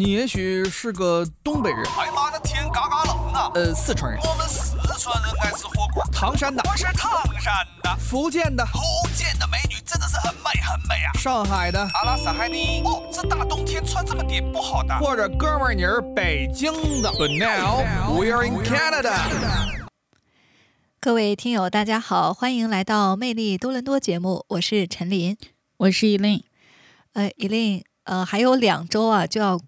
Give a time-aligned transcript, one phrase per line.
[0.00, 3.50] 你也许是个东北人，哎妈的天嘎嘎冷啊！
[3.54, 6.02] 呃，四川人，我们四川人爱吃火锅。
[6.10, 8.80] 唐山的，我是唐山的，福建的，福
[9.14, 11.12] 建的美女真的是很美很美啊！
[11.18, 12.80] 上海的，阿拉斯海尼。
[12.82, 14.98] 哦，这大冬天穿这么点不好的。
[15.00, 16.72] 或者哥们儿你是北京
[17.02, 17.10] 的。
[17.10, 17.84] But now
[18.18, 19.18] we're in Canada。
[20.98, 25.36] 各位听友，大家好，欢迎来到《魅力多伦多》节目，我是陈琳，
[25.76, 26.42] 我是依琳。
[27.12, 29.60] 呃，依琳，呃，还有两周啊，就要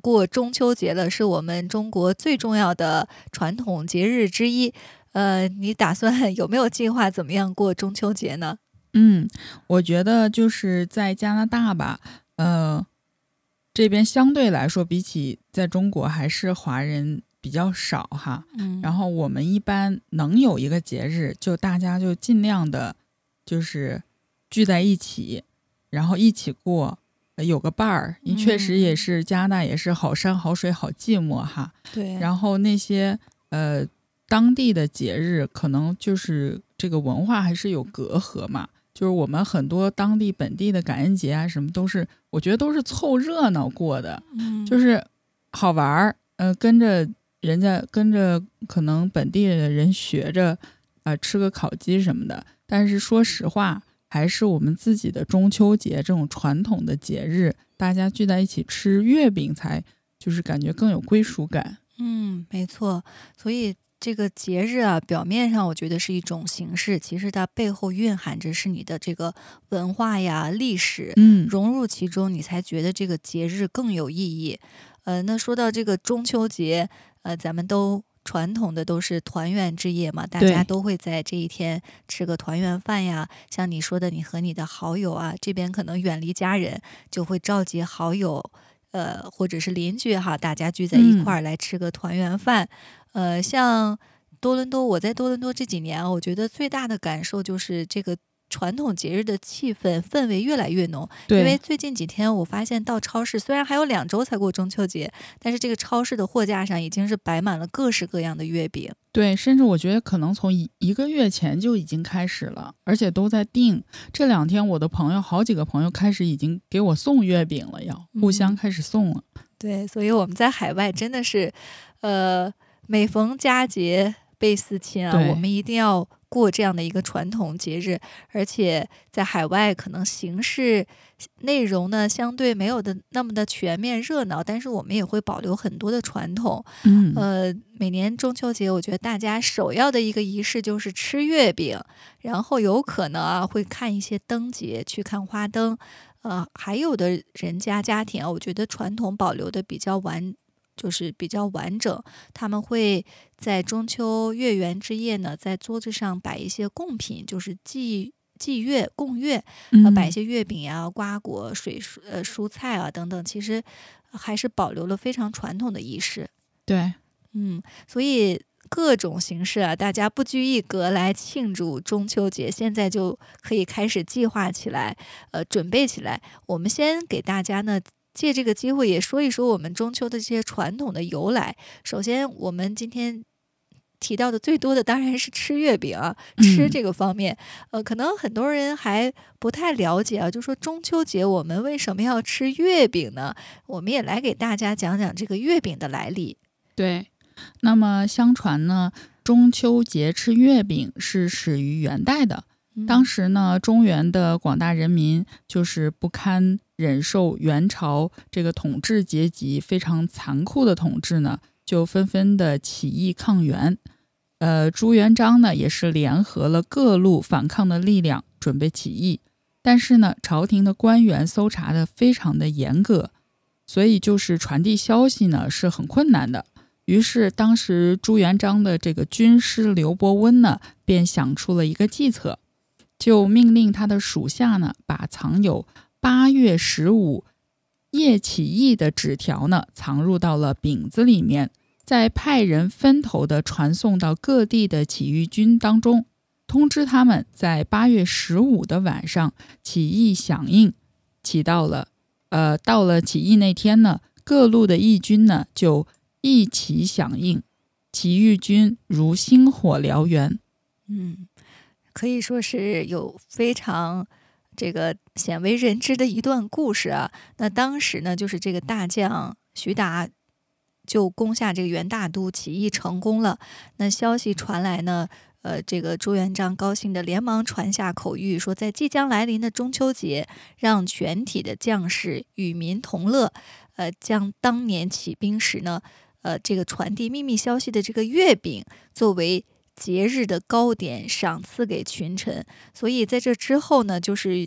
[0.00, 4.72] 过中秋节了，是我们中国最重要的传统节日之一。
[5.12, 8.58] 呃，你打算 有没有计划怎么样过中秋节呢？
[8.94, 9.28] 嗯，
[9.68, 12.00] 我觉得就是在加拿大吧，
[12.36, 12.84] 呃，
[13.72, 17.22] 这边相对来说比起在中国还是华人。
[17.42, 22.94] 比较少哈，嗯，然后我们一般能有一个节日，就大家就尽量的，
[23.46, 24.02] 就是
[24.50, 25.42] 聚在一起，
[25.88, 26.98] 然后一起过，
[27.42, 28.16] 有个伴儿。
[28.22, 31.72] 你确实也是加拿大，也是好山好水好寂寞哈。
[31.92, 32.14] 对。
[32.18, 33.18] 然后那些
[33.50, 33.86] 呃
[34.28, 38.68] 当地的节日，可能就是这个文化还是有隔阂嘛。
[38.92, 45.02] 就是我们很多当地本地的感恩节啊，什么都是，我觉得都是凑热闹过的，嗯，就是
[45.52, 47.08] 好玩儿，嗯，跟着。
[47.40, 50.58] 人家跟着可能本地的人学着，
[51.04, 52.44] 啊，吃个烤鸡什么的。
[52.66, 59.82] 但是说实话，还是我们自己的中秋节这种传统的节日，大家聚在一起吃月饼，才
[60.18, 61.78] 就是感觉更有归属感。
[61.98, 63.04] 嗯，没错。
[63.36, 69.32] 所以这个节日啊，表面上我觉得是一种形式，其实它背后蕴含着是你的这个
[69.68, 74.58] 文化呀、历史，嗯，融入其中，你才觉得这个节日更有意义。
[75.04, 76.90] 呃，那说到这个中秋节。
[77.22, 83.28] 呃，咱们都传统的都是团圆之夜嘛，大家都会在这一天吃个团圆饭呀。
[83.50, 88.42] 像你说的，你和你的好友啊，这边可能远离家人，就会召集好友，
[88.90, 92.68] 呃，或者是邻居哈，大家聚在一块儿来吃个团圆饭。
[93.12, 93.98] 呃，像
[94.40, 98.16] 多伦多，我在多伦多这几年，我觉得最大的感受就是这个。
[98.50, 108.92] 传统节日的气氛氛围越来越浓，因为最近几天我发现到超市，虽然还有两周才过中秋节，但是这个超市的货架上已经是摆满了各式各样的月饼。
[109.12, 113.82] 对，甚至我觉得可能从一一个月前就已经开始了，而且都在订。
[114.12, 119.22] 这两天我的朋友好几个朋友开始已经给我送月饼了，要互相开始送了。
[119.58, 121.52] 对，所以我们在海外真的是，
[122.00, 122.52] 呃，
[122.86, 126.08] 每逢佳节倍思亲啊，我们一定要。
[126.30, 128.00] 过这样的一个传统节日，
[128.32, 130.86] 而且在海外可能形式
[131.40, 136.64] 内容呢相对没有的那么的全面热闹，但是我们也会保留很多的传统。
[136.84, 141.78] 嗯，呃，每年中秋节，我觉得大家首要的一个仪式就是吃月饼，
[142.20, 145.76] 然后有可能啊会看一些灯节，去看花灯。
[146.22, 150.34] 呃，还有的人家家庭啊，我觉得传统保留的比较完。
[150.80, 152.02] 就是比较完整，
[152.32, 153.04] 他们会
[153.36, 159.44] 在中秋月圆之夜呢，在桌子上摆一些贡品，就是祭祭月供月，
[159.84, 163.62] 呃，摆一些月饼呀、瓜果、水蔬呃蔬菜啊等等，其实
[164.10, 166.30] 还是保留了非常传统的仪式。
[166.64, 166.94] 对，
[167.34, 168.40] 嗯，所以
[168.70, 174.96] 各种形式啊，大家不拘一格来庆祝中秋节，现在就可以开始计划起来，
[175.32, 176.22] 呃，准备起来。
[176.46, 177.78] 我们先给大家呢。
[178.12, 181.56] 借这个机会也说一说我们中秋的这些传统的由来。
[181.84, 183.24] 首先，我们今天
[184.00, 187.36] 提到的最多的当然是吃月饼啊，吃这个方面，
[187.70, 190.30] 呃，可能很多人还不太了解啊。
[190.30, 193.34] 就说中秋节我们为什么要吃月饼呢？
[193.66, 196.38] 我们也来给大家讲讲这个月饼的来历。
[196.74, 197.08] 对，
[197.60, 198.90] 那么相传呢，
[199.22, 202.44] 中秋节吃月饼是始于元代的。
[202.86, 213.78] 当时呢，中原的广大人民就是不堪忍受元朝这个统治阶级非常残酷的统治呢，就纷纷的起义抗元。
[214.38, 219.20] 呃，朱元璋呢也是联合了各路反抗的力量，准备起义。
[219.62, 223.10] 但是呢，朝廷的官员搜查的非常的严格，
[223.66, 226.46] 所以就是传递消息呢是很困难的。
[226.86, 232.38] 于是，当时朱元璋的这个军师刘伯温呢，便想出了一个计策。
[233.00, 235.66] 就命令他的属下呢，把藏有
[236.00, 237.24] 八月十五
[237.92, 241.50] 夜起义的纸条呢，藏入到了饼子里面，
[241.82, 246.04] 再派人分头的传送到各地的起义军当中，
[246.46, 249.32] 通知他们在八月十五的晚上
[249.62, 250.74] 起义响应。
[251.22, 251.88] 起到了，
[252.28, 255.86] 呃，到了起义那天呢，各路的义军呢就
[256.20, 257.42] 一起响应，
[257.92, 260.38] 起义军如星火燎原。
[260.86, 261.26] 嗯。
[262.00, 264.06] 可以说是有非常
[264.56, 267.12] 这个鲜为人知的一段故事啊。
[267.36, 270.08] 那当时呢，就是这个大将徐达
[270.86, 273.38] 就攻下这个元大都，起义成功了。
[273.76, 275.10] 那消息传来呢，
[275.42, 280.26] 呃，这个朱元璋高兴的连忙传下口谕，说在即将来临的中秋节，
[280.56, 283.30] 让全体的将士与民同乐。
[283.76, 285.82] 呃，将当年起兵时呢，
[286.22, 288.64] 呃，这个传递秘密消息的这个月饼
[288.94, 289.44] 作为
[289.80, 292.44] 节日的糕点，赏赐给群臣。
[292.74, 294.46] 所以在这之后呢，就是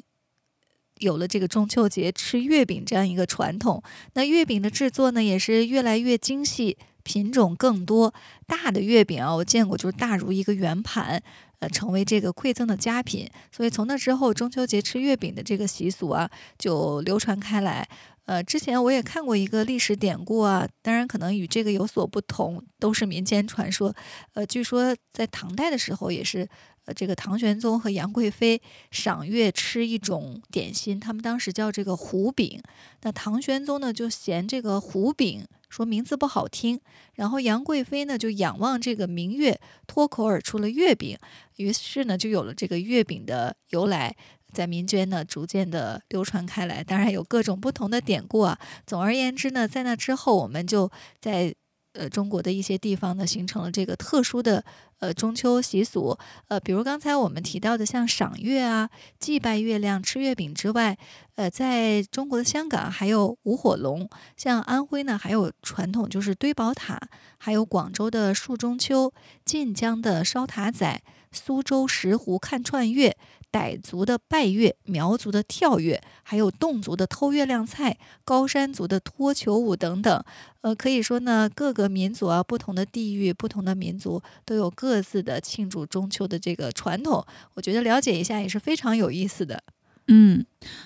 [0.99, 3.81] 有了这个中秋节吃月饼这样一个传统。
[4.13, 8.13] 那月饼的制作呢，也是越来越精细，品种更多。
[8.45, 11.21] 大的月饼啊，我见过，就是大如一个圆盘，
[11.57, 13.27] 呃，成为这个馈赠的佳品。
[13.51, 17.89] 所以从那之后，中秋节吃月饼的这个习俗啊，就流传开来。
[18.25, 23.93] 呃，之前我也看过一个历史典故啊，当然可能与这个有所不同，都是民间传说。
[24.33, 26.47] 呃，据说在唐代的时候，也是
[26.85, 28.61] 呃这个唐玄宗和杨贵妃
[28.91, 32.61] 赏月吃一种点心，他们当时叫这个胡饼。
[33.01, 36.79] 那唐玄宗呢就嫌这个胡饼说名字不好听，
[37.15, 41.17] 然后杨贵妃呢就仰望这个明月，脱口而出了月饼，
[41.57, 44.15] 于是呢就有了这个月饼的由来。
[44.53, 48.57] 在民间呢，逐渐的流传开来，当然有各种不同的典故啊。
[48.85, 50.89] 总而言之呢，在那之后，我们就
[51.19, 51.53] 在
[51.93, 54.63] 呃中国的一些地方呢，形成了这个特殊的
[54.99, 56.17] 呃中秋习俗。
[56.47, 58.89] 呃，比如刚才我们提到的，像赏月啊、
[59.19, 60.97] 祭拜月亮、吃月饼之外，
[61.35, 66.99] 呃，在中国的香港还有舞火龙，像安徽呢还有传统就是堆宝塔，
[67.37, 69.13] 还有广州的树中秋、
[69.45, 71.01] 晋江的烧塔仔、
[71.31, 73.15] 苏州石湖看串月。
[73.53, 80.23] 傣族的拜月，苗族的跳月，还有侗族的偷月亮菜，高山族的脱球舞等等。
[80.61, 87.23] 呃，可以说呢，各个民族啊，不同的地域、不同的民族都有各自的庆祝中秋的这个传统。
[87.53, 89.61] 我觉得了解一下也是非常有意思的。
[90.07, 90.45] 嗯，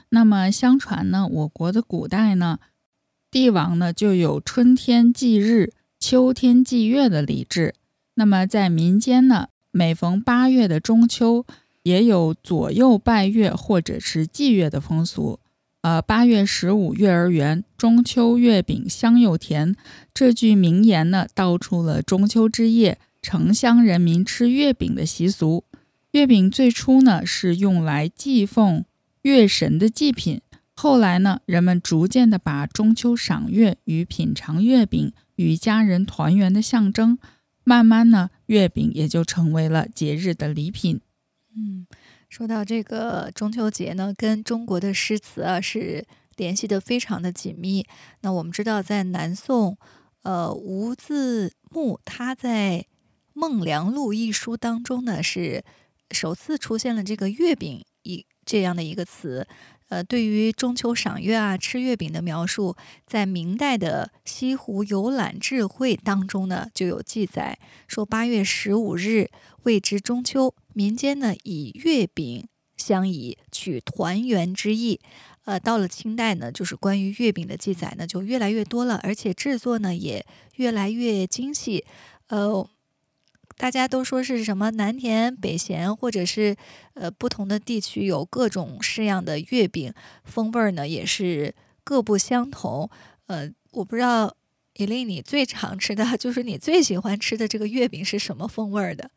[0.10, 2.60] 那么相传呢，我国的古代呢，
[3.32, 7.76] 帝王呢就有春天祭日、秋天祭月的礼制。
[8.16, 11.46] 那么在民间呢，每逢八月的中秋。
[11.88, 15.40] 也有左右拜月或者是祭月的风俗。
[15.84, 19.74] 呃，八月十五月儿圆，中秋月饼香又甜。
[20.14, 25.64] 这句名言呢，道出了中秋之夜城乡人民吃月饼的习俗。
[26.12, 28.84] 月饼最初呢是用来祭奉
[29.22, 30.42] 月神的祭品，
[30.76, 37.18] 后来呢，人们逐渐的把中秋赏月与品尝月饼与家人团圆的象征，
[37.64, 41.00] 慢慢呢，月饼也就成为了节日的礼品。
[41.60, 41.88] 嗯，
[42.30, 46.06] 说到这个中秋节呢，跟中国的诗词啊是
[46.36, 47.84] 联系的非常的紧密。
[48.22, 49.76] 那我们知道，在南宋，
[50.22, 52.86] 呃，吴自牧他在
[53.34, 55.64] 《孟良录》一书当中呢，是
[56.12, 59.48] 首次出现了这个月饼一这样的一个词。
[59.90, 62.76] 呃，对于中秋赏月啊、吃月饼的描述，
[63.06, 67.58] 在明代的《西湖游览智慧》当中呢就有记载，
[67.88, 69.30] 说八月十五日
[69.64, 75.00] 谓之中秋，民间呢以月饼相宜，取团圆之意。
[75.46, 80.24] 呃，到了清代呢，就是关于月饼的记载呢就越来越多了，而且制作呢也
[80.58, 81.84] 越来越精细。
[82.28, 82.70] 呃。
[83.60, 86.56] 大家都说是什么南甜北咸，或者是
[86.94, 89.92] 呃不同的地区有各种式样的月饼，
[90.26, 92.88] 风味儿呢也是各不相同。
[93.26, 94.38] 呃，我不知道
[94.76, 99.10] 伊琳，你最常吃的 就是你最喜欢吃的这个月饼是什么风味儿的？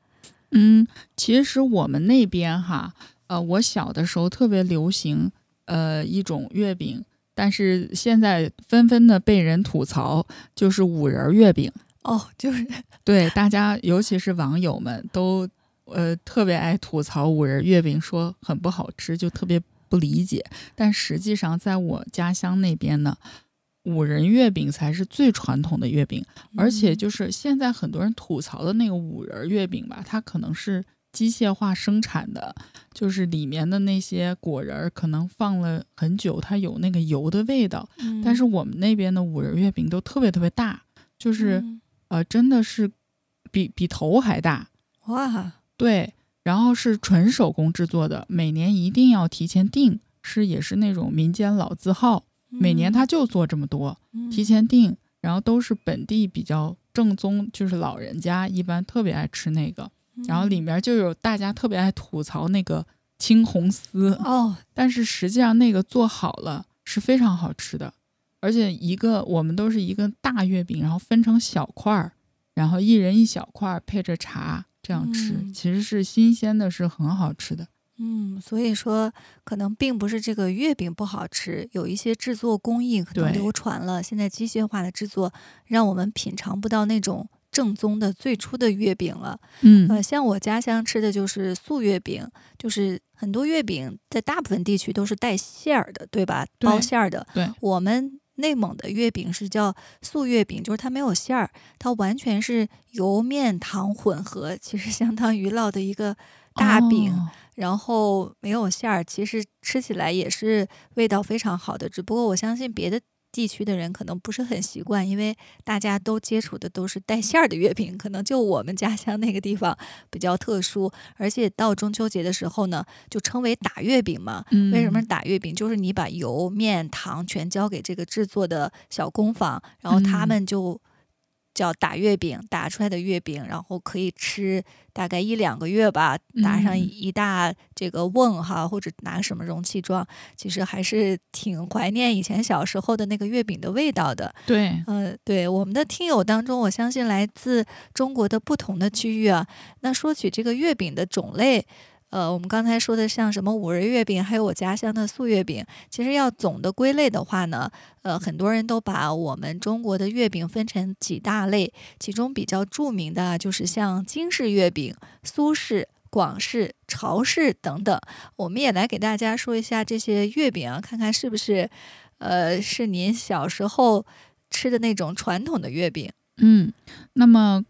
[0.52, 2.92] 嗯，其实我们那边哈，
[3.26, 5.30] 呃，我小的时候特别流行
[5.66, 7.04] 呃一种月饼，
[7.34, 11.72] 但是现在纷纷的被人吐槽，就是五仁月饼。
[12.02, 12.66] 哦，就是
[13.04, 15.48] 对大家，尤其是网友们都
[15.84, 20.44] 呃特别爱吐槽五仁月饼，说很不好吃，就特别不理解。
[20.74, 23.16] 但实际上，在我家乡那边呢，
[23.84, 26.24] 五仁月饼才是最传统的月饼。
[26.56, 32.54] 而且，就是现在很多人吐槽的那个五仁月饼吧，它可能是机械化生产的，
[32.92, 37.88] 就是里面的那些果仁可能放了很久，它有那个油的味道。
[38.24, 40.82] 但是我们那边的五仁月饼都特别特别大，
[41.18, 41.64] 就是。
[42.10, 42.90] 呃，真的是
[43.52, 44.68] 比比头还大
[45.06, 45.52] 哇！
[45.76, 53.96] 对，然后是纯手工制作的，每年一定要提前订，是也是那种民间老字号，每年他就做这么多，
[54.30, 59.90] 提前订，然后都是本地比较正宗，就是老人家一般特别爱吃那个，
[60.26, 62.84] 然后里面就有大家特别爱吐槽那个
[63.18, 67.92] 青红丝哦， 但是实际上那个做好了是非常好吃的。
[68.40, 72.12] 而且一个我们都是一个大月饼，然后分成小块儿，
[72.54, 77.68] 然后一人一小块儿，配着茶这样吃，其实是新鲜的，是很好吃的。
[78.02, 79.12] 嗯，所以说
[79.44, 85.30] 可能并不是这个月饼不好吃，有一些制作工艺可能流传了，现在机械化的制作
[85.66, 89.38] 让我们品尝不到那种正宗的最初的月饼了。
[89.60, 92.26] 嗯呃，像我家乡吃的就是素月饼，
[92.56, 96.46] 就是很多月饼在大部分地区都是带馅儿的，对吧？
[96.58, 97.26] 对包馅儿的。
[97.34, 106.16] 对我们内蒙的月饼是叫素月饼，就是它没有馅儿，它完全是油面糖混合，其实相当于烙的一个
[106.54, 107.12] 大饼。
[107.12, 111.86] 哦然后没有馅儿，其实吃起来也是味道非常好的。
[111.90, 112.98] 只不过我相信别的
[113.30, 119.76] 地区的人可能不是很习惯，因为大家都接触的都是带馅儿的月饼，可能就我们家乡那个地方
[120.08, 120.90] 比较特殊。
[121.16, 124.42] 而且到中秋节的时候呢，就称为打月饼嘛。
[124.52, 125.54] 嗯为什么是打月饼？
[125.54, 130.80] 就是你把油、面、糖全交给这个制作的小工坊，然后他嗯们就
[131.54, 144.34] 叫打月饼，打出来的月饼，然后可以吃大概一两个月吧，打上嗯一大这个瓮哈，或者拿什么容器装，其实还是挺怀念以前小时候的那个月饼的味道的。
[144.46, 149.46] 对，呃，对我们的听友当中，我相信来自中国的不同的区域啊。
[149.80, 151.66] 那说起这个月饼的种类，
[152.10, 157.70] 呃，我们刚才说的像什么五仁月饼，还有我家乡的素月饼，其实要总的归类的话呢，
[158.02, 165.88] 呃，很多人都把我们中国的月饼分成几大类，其中比较著名的就是像京式月饼、苏式。
[166.12, 167.96] 广式、潮式等等，
[168.34, 171.70] 我们也来给大家说一下这些月饼啊，看看是不是，
[172.18, 174.04] 呃，是您小时候
[174.50, 176.10] 吃的那种传统的月饼。
[176.38, 176.72] 嗯，
[177.12, 177.64] 那么，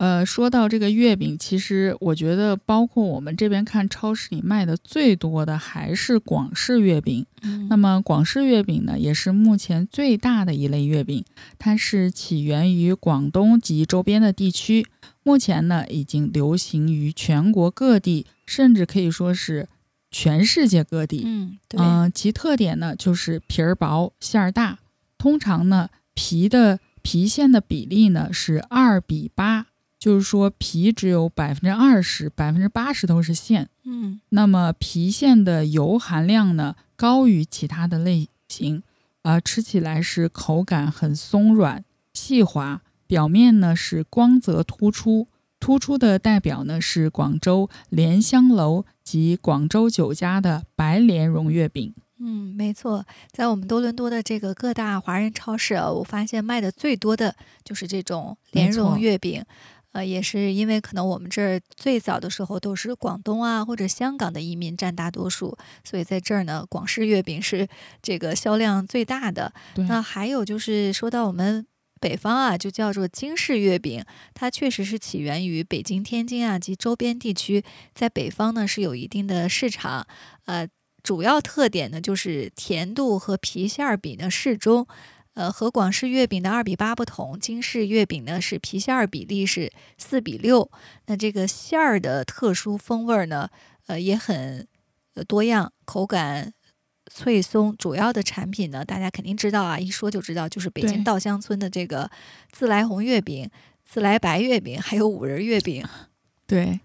[0.00, 7.26] 呃，说到这个月饼，其实我觉得，包括我们这边看超市里卖的最多的还是广式月饼。
[7.68, 11.22] 那么，广式月饼呢，也是目前最大的一类月饼，
[11.58, 14.86] 它是起源于广东及周边的地区，
[15.22, 19.68] 目前呢已经流行于全国各地，甚至可以说是
[20.10, 21.24] 全世界各地。
[21.26, 24.78] 嗯，对，嗯、其特点呢就是皮儿薄，馅儿大。
[25.18, 29.66] 通常呢，皮的皮馅的比例呢是二比八，
[30.00, 33.68] 就是说皮只有百分之二十，百分之八十都是馅。
[33.84, 38.82] 嗯那么皮馅的油含量呢高于其他的类型，
[39.22, 45.28] 啊、吃起来是口感很松软细滑，表面呢是光泽突出。
[45.60, 51.92] 突出的代表呢是广州莲香楼及广州酒家的白莲蓉月饼。
[52.18, 59.44] 嗯，没错，在我们多伦多的这个各大华人超市啊，我发现卖的最多的就是这种莲蓉月饼。
[59.92, 67.66] 呃，也是因为可能我们这儿最早的时候都是广东啊或者香港的移民占大多数，所以在这儿呢，广式月饼是
[68.00, 69.52] 这个销量最大的。
[69.88, 71.66] 那还有就是说到我们
[72.00, 80.06] 北方啊，就叫做京式月饼，它确实是起源于北京、天津啊及周边地区，在北方呢是有一定的市场。
[80.44, 80.68] 呃，
[81.02, 84.86] 主要特点呢就是甜度和皮馅儿比呢适中。
[85.34, 90.70] 呃，和广式月饼的二比八不同，京式月饼呢是皮馅儿比例是四比六。
[91.06, 93.48] 那这个馅儿的特殊风味儿呢，
[93.86, 94.66] 呃也很
[95.14, 96.52] 呃多样，口感
[97.06, 97.76] 脆松。
[97.76, 102.10] 主要的产品呢，大家肯定知道啊，一说就知道，就是北京稻香村的这个
[102.50, 103.48] 自来红月饼、
[103.84, 105.86] 自来白月饼，还有五仁月饼。
[106.46, 106.80] 对，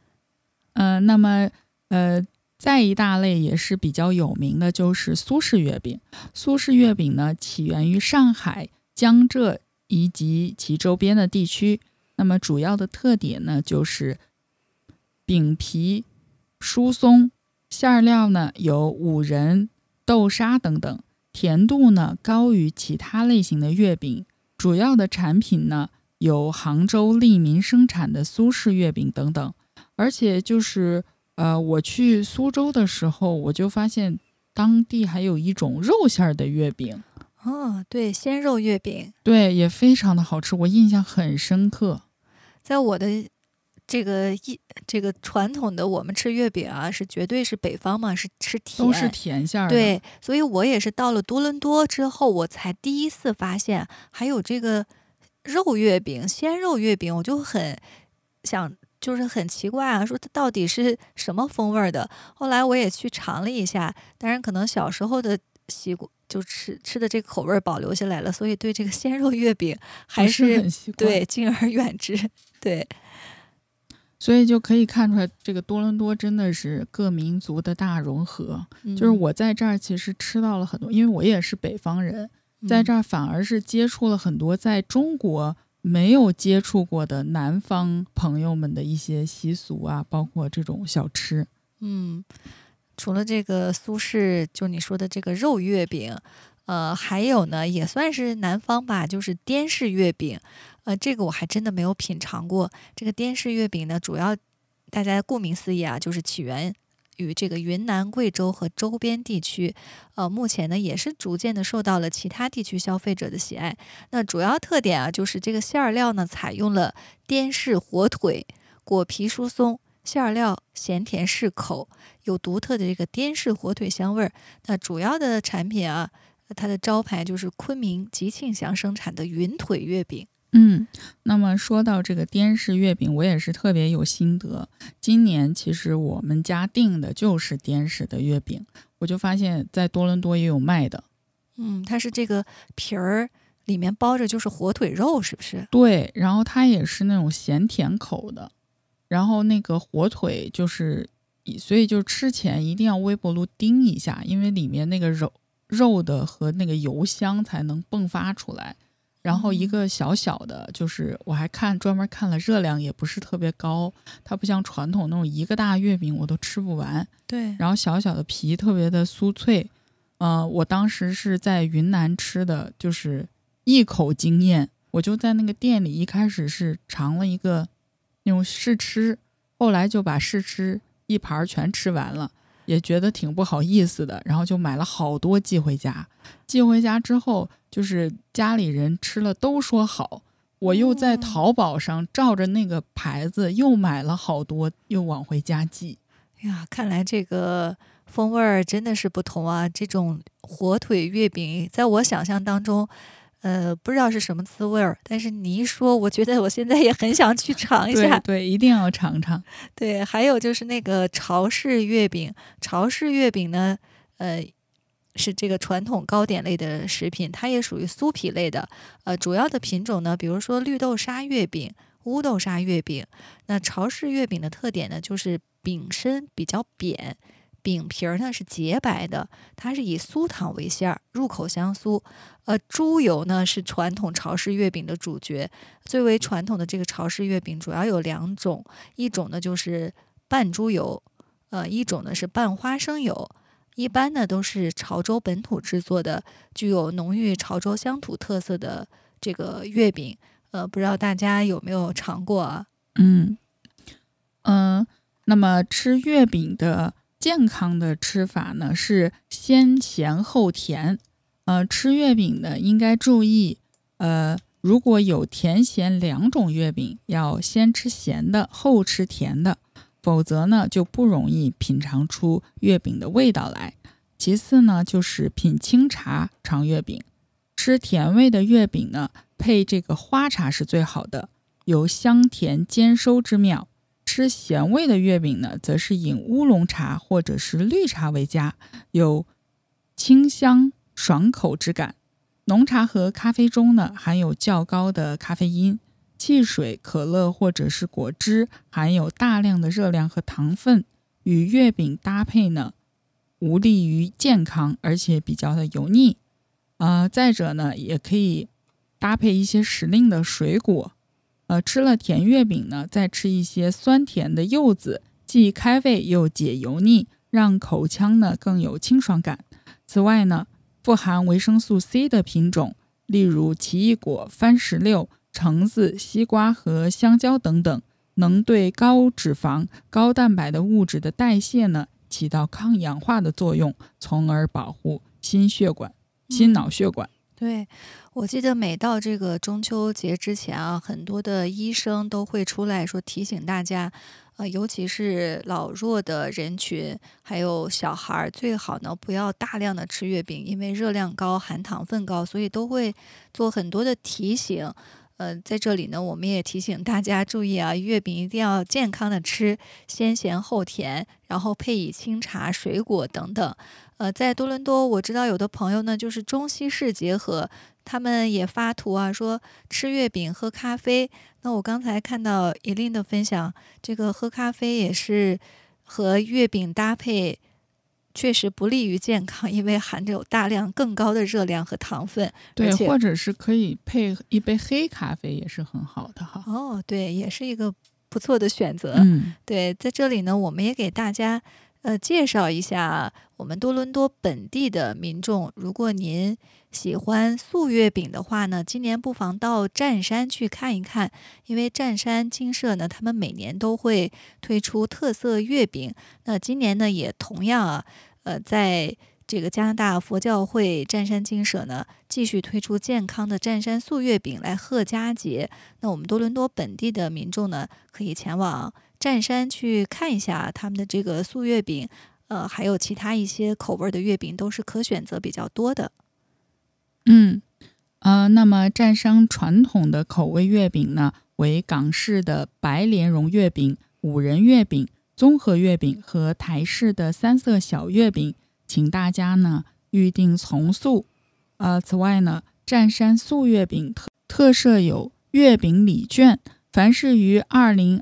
[0.73, 1.49] 呃，那么
[1.89, 2.23] 呃，
[2.57, 6.00] 再一大类也是比较有名的，就是苏式月饼。
[6.33, 11.81] 苏式月饼呢，起源于上海、江浙以及其周边的地区。
[12.15, 14.17] 那么主要的特点呢，就是
[15.25, 16.05] 饼皮
[16.62, 17.29] 疏松，
[17.69, 19.69] 馅料呢有五仁、
[20.05, 21.00] 豆沙等等，
[21.33, 24.25] 甜度呢高于其他类型的月饼。
[24.57, 29.53] 主要的产品呢有杭州利民生产的苏式月饼等等。
[29.97, 31.03] 而且就是
[31.36, 34.20] 呃，我去苏州的时候，我就发现
[34.54, 37.04] 当地还有一种肉馅儿的月饼，
[37.44, 42.01] 哦，对，鲜肉月饼，对，也非常的好吃，我印象很深刻。
[42.63, 43.08] 在我的
[43.86, 54.86] 这个一这个传统的我们吃月饼啊，是绝对是北方嘛，是吃甜，都是甜馅儿的，对，所以我也是到了多伦多之后，我才第一次发现还有这个
[55.44, 57.77] 肉月饼、鲜肉月饼，我就很
[58.44, 58.74] 想，
[59.05, 62.09] 就是很奇怪啊，说它到底是什么风味儿的？
[62.33, 69.77] 后来我也去尝了一下，当然可能小时候的习惯就吃吃的这个口味儿保留下来了，所以对这个鲜肉月饼
[70.09, 70.59] 还不是。
[70.97, 72.17] 对，敬而远之。
[72.59, 72.88] 对，
[74.17, 78.65] 所以就可以看出来，这个多伦多真的是各民族的大融合。
[78.97, 82.27] 就是嗯我在这儿其实吃到了很多，因为我也是北方人，
[82.67, 85.55] 在这儿，儿反而是接触了很多在中国
[85.88, 91.46] 没有接触过的南方朋友们的一些习俗啊，包括这种小吃。
[91.80, 92.25] 嗯，
[92.98, 96.18] 除了这个苏式，就你说的这个肉月饼，
[96.65, 100.39] 呃，还有呢，也算是南方吧，就是滇式月饼。
[100.86, 102.72] 呃，这个我还真的没有品尝过。
[102.96, 104.36] 这个滇式月饼呢，主要
[104.89, 106.74] 大家顾名思义啊，就是起源
[107.17, 109.74] 与这个云南、贵州和周边地区。
[110.15, 113.77] 呃，目前呢，也是逐渐的受到了其他地区消费者的喜爱。
[114.12, 116.93] 那主要特点啊，就是这个馅儿料呢，采用了
[117.27, 118.45] 滇式火腿，
[118.84, 119.79] 果皮疏松。
[120.03, 121.89] 馅儿料咸甜适口，
[122.25, 124.31] 有独特的这个滇式火腿香味儿。
[124.67, 126.12] 那主要的产品啊，
[126.55, 130.27] 它的招牌就是昆明吉庆祥生产的云腿月饼。
[130.57, 130.88] 嗯，
[131.24, 134.69] 那么说到这个滇式月饼，我也是特别有心得。
[135.01, 138.65] 今年其实我们家订的就是滇式的月饼，
[139.00, 141.03] 我就发现，在多伦多也有卖的。
[141.57, 143.29] 嗯，它是这个皮儿
[143.65, 145.67] 里面包着就是火腿肉，是不是？
[145.69, 148.51] 对，然后它也是那种咸甜口的。
[149.09, 151.09] 然后那个火腿就是，
[151.59, 155.33] 所以就吃前一定要微波炉叮一下，因为里面那个肉
[155.67, 158.77] 肉的和那个油香才能迸发出来。
[159.25, 163.91] 然后一个小小的，就是我还看专门看了热量也不是特别高，
[164.24, 167.08] 它不像传统那种一个大月饼我都吃不完。
[167.25, 169.67] 对，然后小小的皮特别的酥脆，
[170.20, 173.27] 呃，我当时是在云南吃的，就是
[173.63, 174.70] 一口惊艳。
[174.91, 177.67] 我就在那个店里一开始是尝了一个。
[178.27, 179.20] 那种试吃，
[179.60, 182.32] 后来就把试吃一盘全吃完了，
[182.65, 186.07] 也觉得挺不好意思的，然后就买了好多寄回家。
[186.45, 190.22] 寄回家之后，就是家里人吃了都说好，
[190.60, 195.98] 我又在淘宝上照着那个牌子又买了好多，又往回家寄。
[196.41, 199.67] 哎呀，看来这个风味儿真的是不同啊！
[199.69, 202.88] 这种火腿月饼，在我想象当中。
[203.45, 208.17] 呃，不知道是什么滋味儿，但是你一说，我觉得我现在也很想去尝一下。
[208.17, 209.43] 对，一定要尝尝。
[209.75, 213.77] 对，还有就是那个潮式月饼，潮式月饼呢，
[214.17, 214.43] 呃，
[215.15, 218.67] 是这个传统糕点类的食品，它也属于酥皮类的。
[219.03, 221.71] 呃，主要的品种呢，比如说绿豆沙月饼、
[222.05, 223.05] 乌豆沙月饼。
[223.45, 227.15] 那潮式月饼的特点呢，就是饼身比较扁。
[227.65, 231.99] 饼皮儿呢是洁白的，它是以酥糖为馅儿，入口香酥。
[232.43, 235.49] 呃，猪油呢是传统潮式月饼的主角。
[235.84, 238.63] 最为传统的这个潮式月饼主要有两种，
[238.97, 239.91] 一种呢就是
[240.28, 241.01] 拌猪油，
[241.49, 243.28] 呃，一种呢是拌花生油。
[243.73, 246.23] 一般呢都是潮州本土制作的，
[246.54, 248.88] 具有浓郁潮州乡土特色的
[249.19, 250.15] 这个月饼。
[250.51, 252.67] 呃，不知道大家有没有尝过啊？
[252.93, 253.36] 嗯
[254.43, 254.86] 嗯，
[255.25, 256.93] 那么吃月饼的。
[257.25, 260.99] 健康的吃法呢是先咸后甜，
[261.45, 263.57] 呃，吃月饼的应该注意，
[263.97, 269.57] 呃，如果有甜咸两种月饼，要先吃咸的后吃甜的，
[270.03, 273.73] 否则呢就不容易品尝出月饼的味道来。
[274.19, 277.01] 其次呢就是品清茶尝月饼，
[277.55, 279.09] 吃甜味的月饼呢
[279.39, 281.29] 配这个花茶是最好的，
[281.63, 283.67] 有香甜兼收之妙。
[284.06, 288.56] 吃咸味的月饼呢，则是饮乌龙茶或者是绿茶为佳，
[288.91, 289.26] 有
[289.96, 291.96] 清香爽口之感。
[292.46, 295.80] 浓茶和咖啡中呢，含有较高的咖啡因；
[296.18, 300.86] 汽水、可乐或者是果汁含有大量的热量和糖分，
[301.24, 302.74] 与月饼搭配呢，
[303.39, 306.18] 无利于健康，而且比较的油腻。
[306.78, 308.48] 呃，再者呢，也可以
[309.00, 310.91] 搭配一些时令的水果。
[311.47, 319.45] 呃，吃了甜月饼呢，再吃一些酸甜的柚子，既开胃又解油腻，让口腔呢更有清爽感。
[319.86, 320.47] 此外呢，
[320.84, 327.81] 富含维生素 C 的品种，例如奇异果、番石榴、橙子、西瓜和香蕉等等，
[328.15, 335.93] 能对高脂肪、高蛋白的物质的代谢呢起到抗氧化的作用，从而保护心血管、
[336.29, 337.10] 心脑血管。
[337.38, 337.67] 对，
[338.13, 343.91] 我记得每到这个中秋节之前啊，很多的医生都会出来说提醒大家，
[344.38, 352.95] 呃，尤其是老弱的人群，还有小孩儿，最好呢不要大量的吃月饼，因为热量高、含糖分高，所以都会
[353.34, 354.71] 做很多的提醒。
[355.17, 363.56] 呃，在这里呢，我们也提醒大家注意啊，月饼一定要健康的吃，先咸后甜，然后配以清茶、水果等等。
[363.97, 367.49] 呃，在多伦多，我知道有的朋友呢，就是中西式结合，
[367.86, 371.10] 他们也发图啊，说吃月饼喝咖啡。
[371.43, 375.39] 那我刚才看到伊琳的分享，这个喝咖啡也是
[375.84, 377.39] 和月饼搭配。
[378.15, 382.32] 确实不利于健康，因为含着有大量更高的热量和糖分。
[382.56, 386.43] 对，或者是可以配一杯黑咖啡，也是很好的哈。
[386.47, 387.71] 哦，对，也是一个
[388.10, 388.95] 不错的选择。
[388.97, 391.41] 嗯，对，在这里呢，我们也给大家
[391.86, 395.52] 呃，介绍一下我们多伦多本地的民众。
[395.54, 396.36] 如果您
[396.71, 401.12] 喜欢素月饼的话呢，今年不妨到湛山去看一看，
[401.45, 405.93] 因为湛山精舍呢，他们每年都会推出特色月饼。
[406.24, 407.86] 那今年呢，也同样啊，
[408.24, 415.48] 呃，在这个加拿大佛教会湛山精舍呢，继续推出健康的湛山素月饼来贺佳节。
[415.82, 418.74] 那我们多伦多本地的民众呢，可以前往。
[418.99, 421.88] 湛山去看一下他们的这个素月饼，
[422.27, 425.91] 呃，还有其他一些口味的月饼都是可选择比较多的。
[427.05, 427.41] 嗯，
[427.99, 438.34] 呃，那么湛山传统的口味月饼呢，为港式的白莲蓉月饼、五仁月饼、综合月饼和台式的三色小月饼，
[438.65, 441.05] 请大家呢预定从速。
[441.58, 446.39] 呃，此外呢，湛山素月饼特特设有月饼礼券，
[446.71, 448.01] 凡是于二零。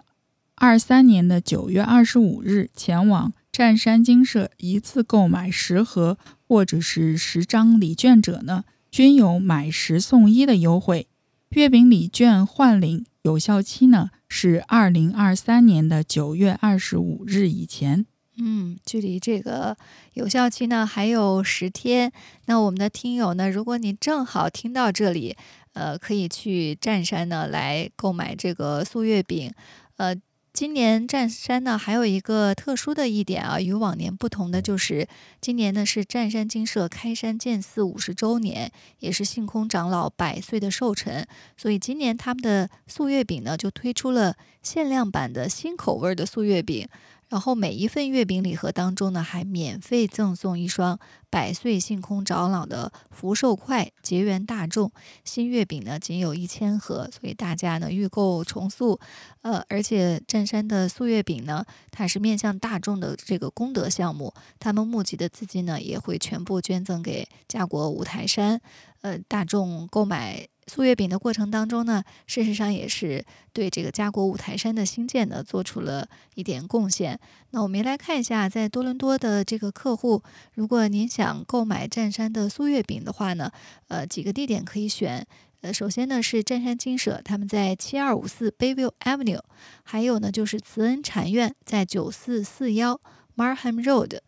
[0.65, 11.07] 二三年的九月二十五日，前往湛山精舍一次购买十盒或者是十张礼券者呢，均有买十送一的优惠。
[11.49, 18.05] 月饼礼券换领有效期呢是二零二三年的九月二十五日以前。
[18.37, 19.75] 嗯，距离这个
[20.13, 22.09] 有效期呢还有十天。
[22.45, 25.35] 那我们的听友呢，如果你正好听到这里，
[25.73, 29.51] 呃，可以去湛山呢来购买这个素月饼，
[29.97, 30.15] 呃。
[30.53, 35.07] 今年湛山呢还有一个特殊的一点啊，与往年不同的就是，
[35.41, 41.25] 今年呢是湛山精舍开山建寺五十周年，也是性空长老百岁的寿辰，
[41.57, 46.87] 所以今年他们的素月饼呢就推出了限量版的新口味的素月饼。
[47.33, 50.99] 然后每一份月饼礼盒当中呢，还免费赠送一双
[51.31, 54.91] 百岁性空长老的福寿筷，结缘大众。
[55.25, 58.99] 新月饼呢仅有一千盒，所以大家呢预购重塑。
[59.41, 68.61] 呃，而且湛山的素月饼呢，它是面向大众的这个功德项目，他们募集的资金呢也会全部捐赠给家国五台山。
[69.01, 70.47] 呃，大众购买。
[70.67, 77.19] 素月饼的过程当中呢，事实上也是对这个家国五台山的兴建呢做出了一点贡献。
[77.51, 80.23] 那我们来看一下，在多伦多的这个客户，
[80.53, 83.51] 如果您想购买湛山的素月饼的话呢，
[83.89, 85.25] 呃，几个地点可以选。
[85.61, 89.41] 呃，首先呢是湛山精舍，他们在七二五四 Bayview Avenue，
[89.83, 92.99] 还有呢就是慈恩禅院在九四四幺
[93.35, 94.19] Marham Road，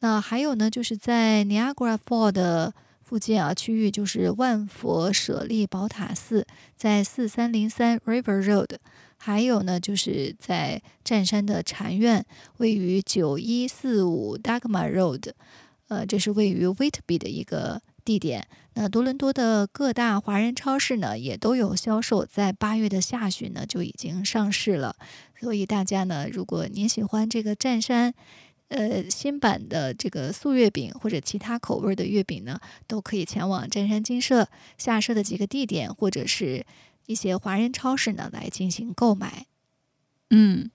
[0.00, 2.74] 那还有呢就是在 Niagara Fall 的。
[3.06, 8.78] 附近啊，区域就是万佛舍利宝塔寺，在四三零三 River Road，
[9.16, 15.30] 还有呢，就是在湛山的禅院，位于九一四五 Dagmar Road，
[15.86, 18.48] 呃，这是位于 Whitby 的一个地点。
[18.74, 24.96] 那多伦多的各大华人超市呢，也都有销售，在八月的下旬呢就已经上市了。
[25.40, 28.12] 所以大家呢，如果您喜欢这个湛山，
[28.68, 36.66] 呃，新版的这个素月饼或者其他口味的月饼呢，都可以前往湛山金舍下设的几个地点，或者是
[37.06, 39.46] 一些华人超市呢来进行购买。
[40.30, 40.70] 嗯，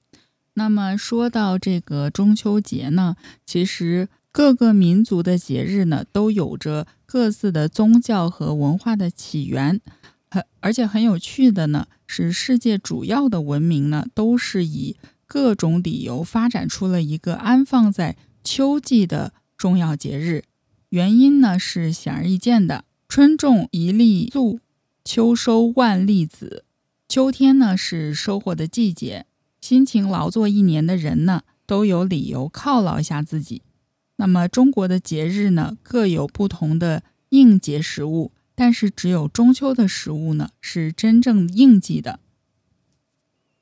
[0.54, 9.82] 那么说到这个中秋节呢，其实各个民族的节日呢都有着各自的宗教和文化的起源，
[10.30, 14.96] 很而且很有趣的呢是，世界主要的文明呢都是以。
[15.34, 20.44] 各种理由发展出了一个安放在秋季的重要节日，
[20.90, 24.60] 原因呢是显而易见的：春种一粒粟，
[25.06, 26.66] 秋收万粒子。
[27.08, 29.26] 秋天呢是收获的季节，
[29.62, 33.62] 辛勤劳作一年的人呢都有理由犒劳一下自己。
[34.18, 42.20] 那么中国的节日呢各有不同的应节食物，但是只有中秋的食物呢是真正应季的。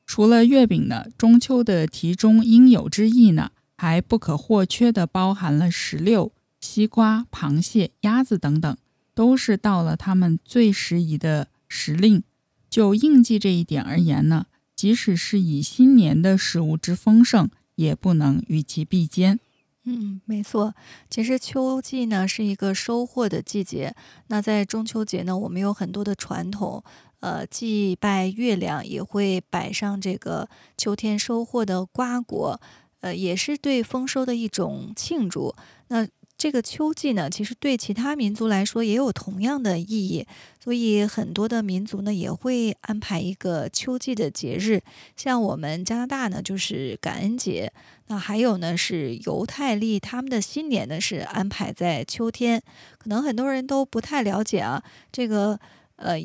[0.09, 8.75] 除了月饼呢，中秋的题中应有之意呢，还不可或缺的包含了石榴、西瓜、螃蟹、鸭子等等，
[9.13, 12.23] 都是到了他们最适宜的时令。
[12.71, 19.39] 就应季这一点而言呢，即使是以新年的食物之丰盛，也不能与其比肩。
[19.85, 20.73] 嗯，没错，
[21.07, 23.95] 其实秋季呢是一个收获的季节。
[24.27, 26.83] 那在中秋节呢，我们有很多的传统。
[27.21, 32.60] 呃，祭拜月亮也会摆上这个秋天收获的瓜果，
[33.01, 35.53] 呃，也是对丰收的一种庆祝。
[35.89, 40.25] 那这个秋季呢，其实对其他民族来说也有同样的意义，
[40.63, 44.82] 所以很多的民族呢也会安排一个秋季的节日。
[45.17, 47.67] 像我们加拿大呢，就是感恩节；
[48.08, 52.63] 那还有呢是犹太历，他们的新年呢是安排在秋天。
[52.97, 55.60] 可能很多人都不太了解啊，这个
[55.97, 56.17] 呃。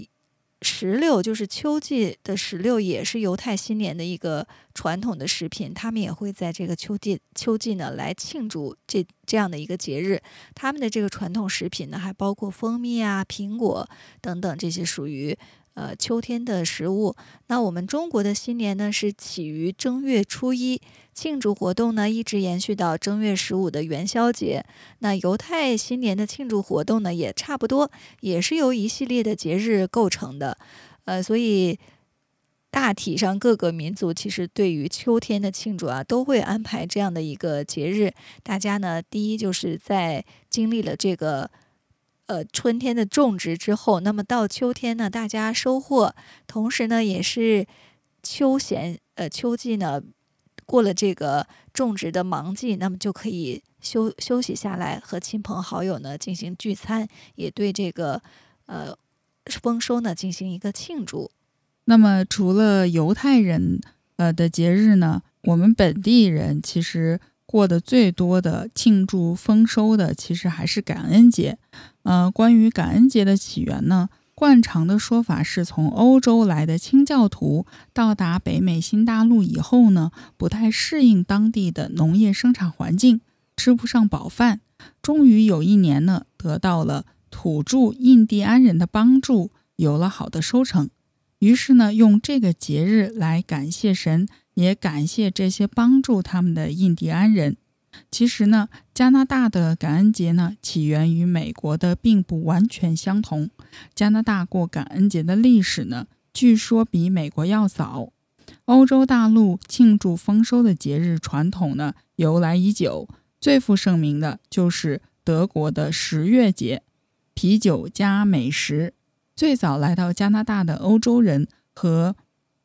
[0.65, 5.75] 石榴就是秋季的石榴，也是犹太新年的一个传统的食品。
[5.75, 10.23] 他们也会在这个秋季秋季呢来庆祝这这样的一个节日。
[10.55, 13.87] 他们的这个传统食品呢，还包括蜂蜜啊、苹果
[14.23, 15.37] 等等这些属于
[15.75, 17.15] 呃秋天的食物。
[17.49, 20.81] 那我们中国的新年呢，是起于正月初一，
[21.13, 24.65] 庆祝活动呢一直延续到正月十五的元宵节。
[25.01, 30.57] 那犹太新年的庆祝活动呢，也差不多，也是由一系列的节日构成的。
[31.05, 31.79] 呃，所以
[32.71, 38.13] 大体上各个民族其实对于秋天的庆祝啊，都会安排这样的一个节日。
[38.43, 41.51] 大家呢，第一就是在经历了这个
[42.27, 46.15] 呃春天的种植之后，那么到秋天呢，大家收获，
[46.47, 47.67] 同时呢，也是
[48.23, 50.03] 秋闲呃秋季呢
[50.67, 58.23] 过了这个种植的忙季，那么就可以休休息下来，和亲朋好友呢进行聚餐，也对这个
[58.67, 58.97] 呃。
[59.61, 61.31] 丰收呢，进行一个庆祝。
[61.85, 63.79] 那么，除了犹太人
[64.17, 71.59] 呃的节日呢，我们本地人其实过得最多的庆祝丰收的，其实还是感恩节。
[72.05, 83.21] 呃，关于感恩节的起源呢，惯常的说法是从欧洲来的清教徒到达北美新大陆以后呢，不太适应当地的农业生产环境，
[83.57, 84.61] 吃不上饱饭，
[85.03, 87.05] 终于有一年呢，得到了。
[87.37, 90.89] 土著印第安人的帮助有了好的收成，
[91.41, 97.57] 于是呢，用这个节日来感谢神，也感谢这些帮助他们的印第安人。
[98.11, 103.51] 其实呢，加拿大的感恩节呢，起源于美国的，并不完全相同。
[103.95, 108.11] 加拿大过感恩节的历史呢，据说比美国要早。
[108.67, 113.09] 欧洲大陆庆祝丰收的节日传统呢，由来已久，
[113.41, 116.83] 最负盛名的就是德国的十月节。
[117.35, 118.95] 啤酒加美食，
[119.35, 122.15] 最早来到加拿大的欧洲人和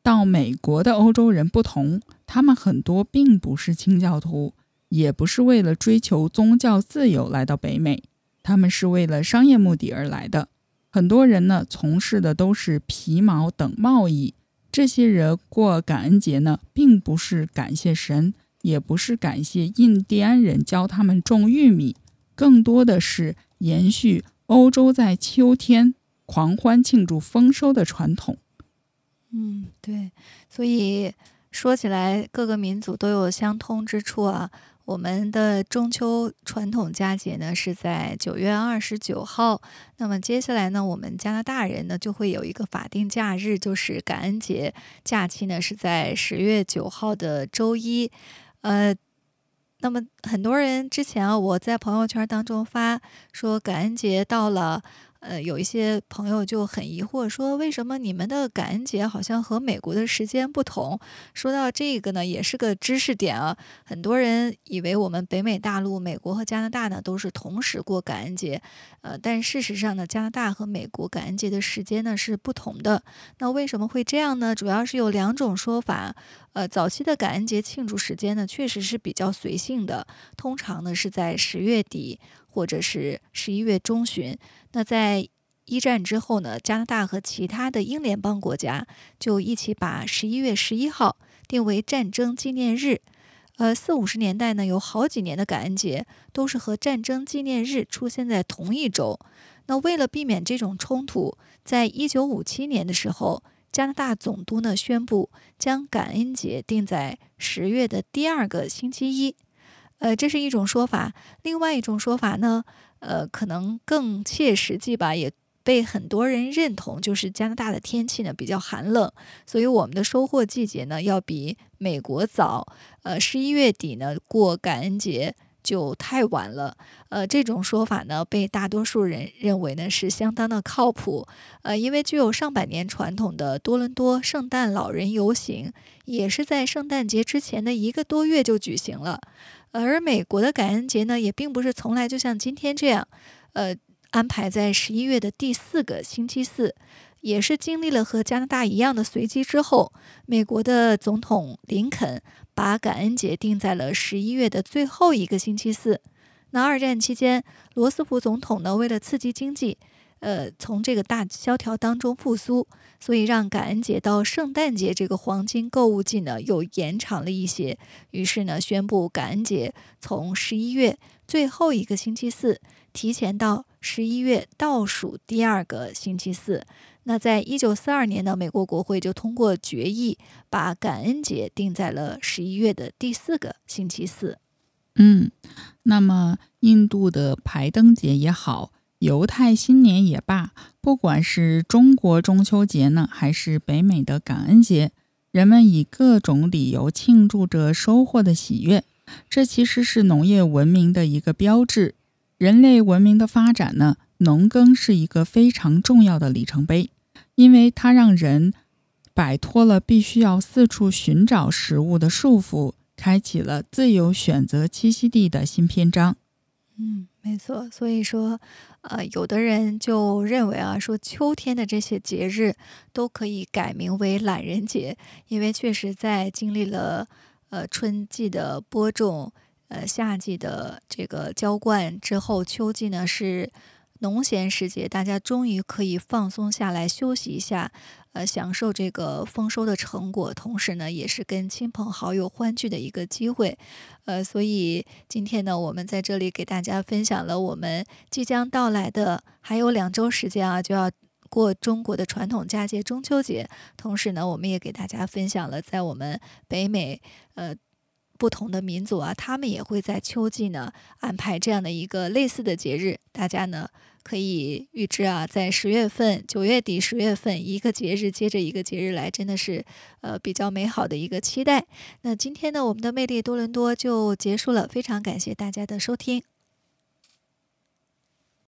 [0.02, 4.54] 到美国的欧洲人不同，他们很多并不是清教徒，
[4.90, 8.04] 也不是为了追求宗教自由来到北美，
[8.42, 10.48] 他们是为了商业目的而来的。
[10.90, 14.34] 很多人呢从事的都是皮毛等贸易。
[14.72, 21.96] 这些人过感恩节呢，并不是感谢神，也不是感谢印第安人教他们种玉米，
[22.34, 24.24] 更多的是延续。
[24.46, 25.94] 欧洲在秋天
[26.26, 28.38] 狂欢庆祝丰收的传统，
[29.32, 30.10] 嗯，对，
[30.48, 31.12] 所以
[31.52, 34.50] 说起来，各个民族都有相通之处啊。
[34.90, 39.62] 我们的中秋传统佳节呢是在九月二十九号，
[39.98, 44.74] 那么接下来呢，我们加拿大人呢就会有一个法定假日，就是感恩节
[45.04, 48.10] 假期呢是在十月九号的周一，
[48.62, 48.92] 呃。
[49.82, 53.00] 那么很多人之前啊，我在朋友圈当中发
[53.32, 54.82] 说感恩节到了。
[55.20, 60.98] 呃，有一些朋友就很疑惑，说为什么你们的感恩节好像和美国的时间不同？
[61.34, 63.56] 说到这个呢，也是个知识点啊。
[63.84, 68.62] 很多人以为我们北美大陆、美国和加拿大呢都是同时过感恩节，
[69.02, 73.02] 呃，但事实上呢，加拿大和美国感恩节的时间呢是不同的。
[73.40, 74.54] 那为什么会这样呢？
[74.54, 76.16] 主要是有两种说法。
[76.54, 80.04] 呃，早期的感恩节庆祝时间呢，确实是比较随性的，
[80.36, 84.36] 通常呢是在十月底或者是十一月中旬。
[84.72, 85.28] 那在
[85.66, 88.86] 一战之后呢，加拿大和其他的英联邦国家
[89.18, 93.00] 就一起把十一月十一号定为战争纪念日。
[93.56, 99.18] 呃，四五十年代呢，有好几年的感恩节都是和战争纪念日出现在同一周。
[99.66, 109.36] 那为了避免这种冲突，在一九五七年的时候，加拿大总督呢宣布将感恩节定在十月的第二个星期一。
[109.98, 111.12] 呃，这是一种说法。
[111.42, 112.64] 另外一种说法呢？
[113.00, 115.32] 呃，可能更切实际吧，也
[115.62, 117.00] 被很多人认同。
[117.00, 119.12] 就是加拿大的天气呢比较寒冷，
[119.44, 122.66] 所以我们的收获季节呢要比美国早。
[123.02, 126.76] 呃，十一月底呢过感恩节就太晚了。
[127.10, 131.26] 呃，这种说法呢被大多数人认为呢是相当的靠谱。
[131.62, 135.72] 呃，因为具有上百年传统的多伦多圣诞老人游行，
[136.04, 139.20] 也是在圣诞节之前的一个多月就举行了。
[139.72, 143.06] 而美国的感恩节呢，也并不是从来就像今天这样，
[143.52, 143.76] 呃，
[144.10, 146.74] 安排在十一月的第四个星期四，
[147.20, 149.92] 也是经历了和加拿大一样的随机之后，
[150.26, 152.20] 美国的总统林肯
[152.54, 156.00] 把感恩节定在了十一月的最后一个星期四。
[156.50, 159.78] 那二战期间，罗斯福总统呢，为了刺激经济。
[160.20, 162.66] 呃，从这个大萧条当中复苏，
[163.00, 167.78] 所以让感恩节到圣诞节这个黄金购物季呢又延长了一些。
[168.12, 172.60] 于是呢，宣布感恩节从十一月最后一个星期四
[172.92, 176.64] 提前到十一月倒数第二个星期四。
[177.04, 180.18] 那在一九四二年呢，美国国会就通过决议，
[180.50, 184.38] 把感恩节定在了十一月的第四个星期四。
[184.96, 185.30] 嗯，
[185.84, 188.70] 那么印度的排灯节也好，
[189.00, 194.92] 犹太新年也罢，不管是中国中秋节呢，还是北美的感恩节，
[195.32, 198.84] 人们以各种理由庆祝着收获的喜悦。
[199.28, 201.96] 这其实是农业文明的一个标志。
[202.38, 206.90] 人类文明的发展呢，农耕是一个非常重要的里程碑，
[207.34, 208.54] 因为它让人
[209.12, 212.74] 摆脱了必须要四处寻找食物的束缚。
[212.96, 216.16] 开启了自由选择栖息地的新篇章。
[216.78, 217.68] 嗯，没错。
[217.70, 218.40] 所以说，
[218.82, 222.54] 呃，有的人就认为啊，说秋天的这些节日
[222.92, 224.96] 都可以改名为懒人节，
[225.28, 227.06] 因为确实在经历了
[227.50, 229.32] 呃春季的播种，
[229.68, 233.50] 呃夏季的这个浇灌之后，秋季呢是。
[234.02, 237.70] 农闲时节，大家终于可以放松下来休息一下，
[238.12, 243.56] 呃，享受这个丰收的成果，同时呢，也是跟亲朋好友欢聚的一个机会，
[244.04, 250.90] 呃，所以今天呢，我们在这里给大家分享了我们即将到来的还有两周时间啊，就要
[251.28, 257.00] 过中国的传统佳节中秋节，同时呢，我们也给大家分享了在我们北美，
[257.34, 257.54] 呃。
[258.20, 262.98] 不同的民族啊，他们也会在秋季呢安排这样的一个类似的节日。
[263.12, 263.66] 大家呢
[264.02, 269.64] 可以预知啊，在十月份、九月底、十月份，一个节日接着一个节日来，真的是
[270.02, 271.64] 呃比较美好的一个期待。
[272.02, 276.22] 那今天呢，我们的魅力多伦多就结束了，非常感谢大家的收听，